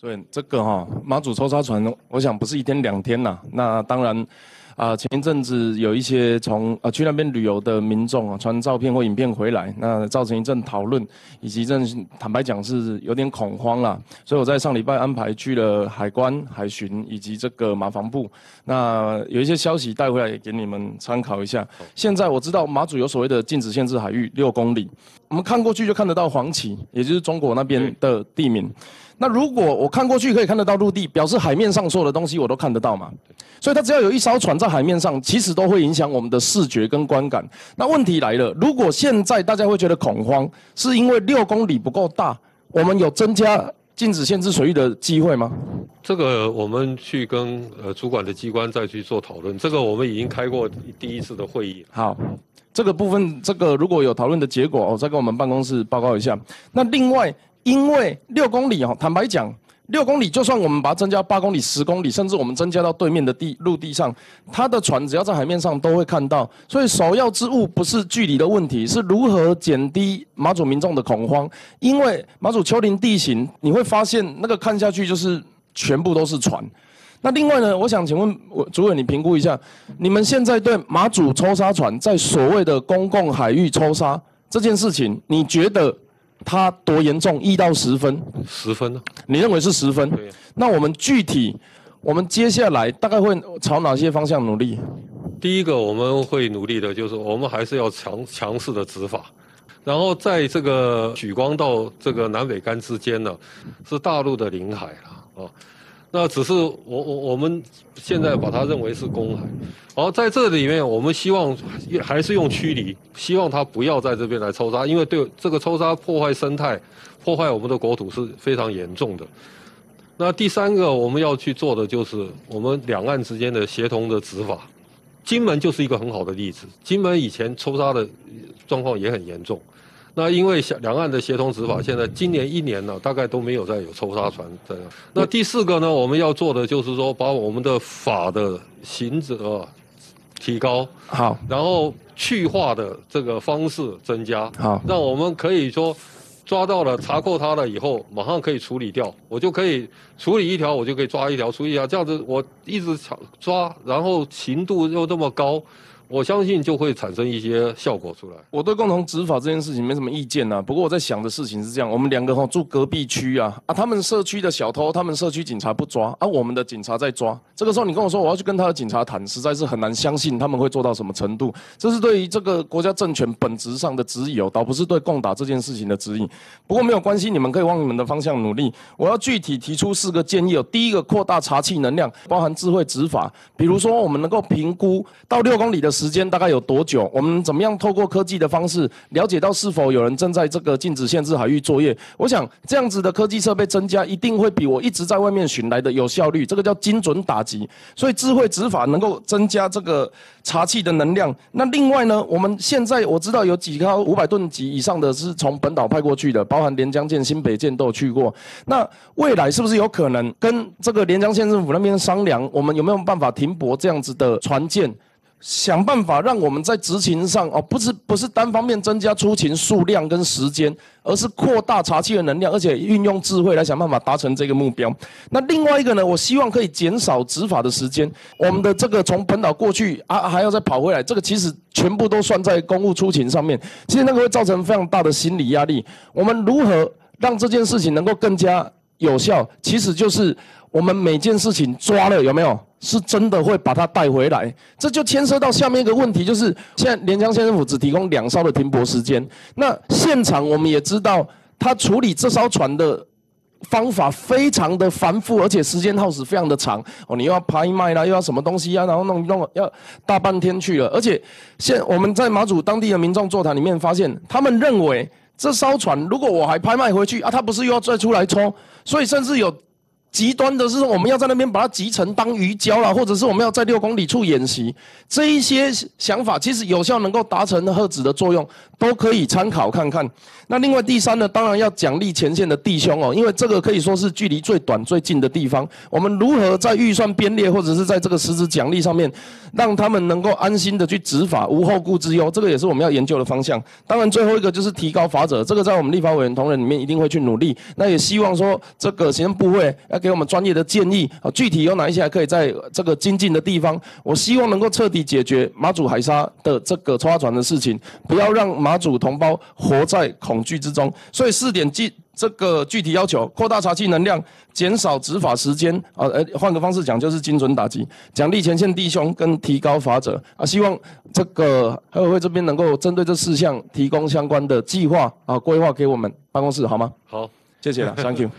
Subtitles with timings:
[0.00, 3.38] 对这个哈马祖抽沙船，我想不是一天两天呐。
[3.52, 4.26] 那当然，
[4.74, 11.06] 啊前一阵子有一些从啊去那边旅游的民众啊传照片或影片回来，那造成一阵讨论，
[11.42, 11.86] 以及一阵
[12.18, 14.00] 坦白讲是有点恐慌啦。
[14.24, 18.26] 所以我在上礼拜安排去了海关、海巡以及这个马防部，
[18.64, 21.66] 那有一些消息带回来给你们参考一下。
[21.94, 24.88] 现在我知道马祖有所谓的禁止限制海域六公里，
[25.28, 28.72] 我们看过去就看得到黄旗，也就是中国那边的地名。
[29.22, 33.10] 那如果我看过去可以看得到陆地，表示海面上所有的东西我都看得到嘛？
[33.60, 37.46] 所以它只要有一艘船在海面上，其实都会影响我们的视觉跟观感。
[37.76, 42.34] 那问题来了，如果现在大家会觉得恐慌，是因为六公里不够大，
[42.68, 45.52] 我们有增加禁止限制水域的机会吗？
[46.02, 49.58] 这个我们去跟呃主管的机关再去做讨论。
[49.58, 50.66] 这个我们已经开过
[50.98, 51.84] 第一次的会议。
[51.90, 52.16] 好，
[52.72, 56.34] 这个部分这个如果有讨论的结果，我再跟我们办公室报告一下。
[56.72, 57.34] 那另外。
[57.62, 59.54] 因为六公里哦，坦白讲，
[59.88, 64.14] 六公里就算我们把它增加八公里、十公里，甚至我们增加到对面的地陆地上，
[64.50, 66.48] 它的船只要在海面上都会看到。
[66.68, 71.48] 所以首要之务不是距离的问题，是如何减低马祖民众的恐慌。
[71.80, 75.42] 因为马祖丘陵地形，你会发现那个看下去就是
[75.74, 76.64] 全部都是船。
[77.20, 79.58] 那另外呢，我想请问我主委，你评估一下，
[79.98, 85.94] 你们现在对马祖抽沙船在所谓的公共海域抽沙这件事情，你觉得？
[86.44, 87.40] 它多严重？
[87.42, 88.20] 一到十分？
[88.46, 89.02] 十分呢？
[89.26, 90.08] 你认为是十分？
[90.10, 90.30] 对。
[90.54, 91.56] 那我们具体，
[92.00, 94.78] 我们接下来大概会朝哪些方向努力？
[95.40, 99.24] 第一个我们会努力的，就是我们还是要强强势的执法，
[99.84, 103.34] 然后在这个莒光到这个南北干之间呢，
[103.88, 105.50] 是大陆的领海了啊。
[106.12, 107.62] 那只是我我我们
[107.94, 109.44] 现在把它认为是公海，
[109.94, 111.56] 而在这里面，我们希望
[112.02, 116.80] 还是用驱离，希望它不要在这边来抽沙，因为对这个抽沙破坏生态、
[117.22, 119.24] 破坏我们的国土是非常严重的。
[120.16, 124.66] 那第三个我们要去做的就是我们两岸之间的协同的执法，
[125.24, 128.06] 金门就是一个很好的例子，金门以前抽沙的
[128.66, 129.60] 状况也很严重。
[130.14, 134.84] 那因为两岸的协同执法，现在今年一年呢，大概都没有再有抽沙船这样。
[135.12, 139.66] 那第四个呢，我们要做的就是说，把我们的法的刑责
[140.40, 145.96] 提高，好，然后去化的这个方式增加，好，让我们可以说
[146.44, 149.88] 抓到了查扣他了以后，马上可以处理掉，我就可以
[150.18, 152.98] 处理一条，我就可以抓一条，处理一条，这样子我一直
[153.38, 155.62] 抓，然后刑度又这么高。
[156.10, 158.36] 我相信就会产生一些效果出来。
[158.50, 160.60] 我对共同执法这件事情没什么意见呐。
[160.60, 167.38] 不过我在想的事情是这样：我们两个哈住隔壁区啊，啊，他们社区的小偷，他们社区警察不抓，啊，我们的警察在抓。
[167.54, 171.54] 这个时候你跟我说我要去跟他的警察谈，实在是很难相信他们会做到什么程度。
[171.78, 176.28] 这是对于这个国家政权本质上的质疑哦，倒不是对共打这件事情的质疑。
[176.66, 178.72] 不过没有关系，你们可以往你们的方向努力。
[178.96, 180.62] 我要具体提出四个建议哦。
[180.72, 186.80] 第一个，扩大查气能量，包含智慧执法，比如说我们能够评估到六公里的时间大概有多。
[186.82, 187.10] 久？
[187.12, 191.96] 我们怎么样透过科技的方式了解到是否有人正在这个禁止限制海域作业？
[192.16, 196.46] 我想这样子的科技设备增加，一定会比我一直在外面寻来的有效率。
[196.46, 197.68] 这个叫精准打击。
[197.94, 200.10] 所以智慧执法能够增加这个
[200.42, 201.34] 查气的能量。
[201.52, 208.34] 那另外呢，我们现在我知道有几艘五百吨级以上的是从本岛派过去的，包含连江舰、新北舰都有去过。
[208.64, 214.92] 那未来是不是有可能跟这个连江县政府那边商量，我们有没有办法停泊这样子的船舰？
[215.40, 224.94] 想办法让我们在执勤上哦，不是不是单方面增加出勤数量跟时间，而是扩大查气的能量，而且运用智慧来想办法达成这个目标。
[225.30, 228.10] 那另外一个呢，我希望可以减少执法的时间。
[228.38, 233.58] 我们的这个从本岛过去啊，还要再跑回来，这个其实全部都算在公务出勤上面，
[233.88, 235.82] 其实那个会造成非常大的心理压力。
[236.12, 239.46] 我们如何让这件事情能够更加有效？
[239.60, 240.34] 其实就是
[240.70, 242.58] 我们每件事情抓了有没有？
[242.82, 246.44] 是真的会把它带回来，这就牵涉到下面一个问题，就是
[246.76, 249.22] 现在连江县政府只提供两艘的停泊时间，
[249.54, 251.26] 那现场我们也知道，
[251.58, 253.06] 他处理这艘船的
[253.62, 259.70] 方法非常的繁复，而且时间耗时非常的长哦，你又要拍卖啦，又要什么东西啊，然后弄弄要
[260.06, 261.20] 大半天去了，而且
[261.58, 268.52] 现我们在马祖当地的民众座谈里面发现，他们认为这艘船如果我还拍卖回去啊，他不是又要再出来抽，
[268.84, 269.54] 所以甚至有。
[270.10, 274.74] 极端的是说，我们要在那边把它集成当鱼礁啦，或者是我们要在六公里处演习，
[275.08, 278.46] 这一些想法其实有效能够达成核子的作用，
[278.78, 280.08] 都可以参考看看。
[280.48, 285.68] 那另外第三呢，当然要奖励前线的弟兄哦，因为这个可以说是距离最短最近的地方。
[285.88, 289.10] 我们如何在预算编列或者是在这个实质奖励上面，
[289.52, 293.62] 让他们能够安心的去执法，无后顾之忧，这个也是我们要研究的方向。
[293.86, 297.56] 当然最后一个就是提高法则，这个在我们立法委员同仁里面一定会去努力。
[297.76, 303.80] 那也希望说这个行政部会给我们专业的建议啊，具体有哪一些还可以在这个精进的地方？
[304.02, 310.92] 我希望能够彻底解决马祖海沙的这个抽船的事情，不要让马祖同胞活在恐惧之中。
[311.12, 320.44] 所以四点具这个具体要求：扩大查缉能量，减少执法时间啊，呃，换个方式讲就是精准打击，奖励前线弟兄跟提高法则啊。
[320.44, 320.78] 希望
[321.12, 326.92] 这个海委会这边能够针对这四项提供相关的计划啊规划给我们办公室，好吗？
[327.06, 327.28] 好，
[327.60, 328.30] 谢谢了， Thank you。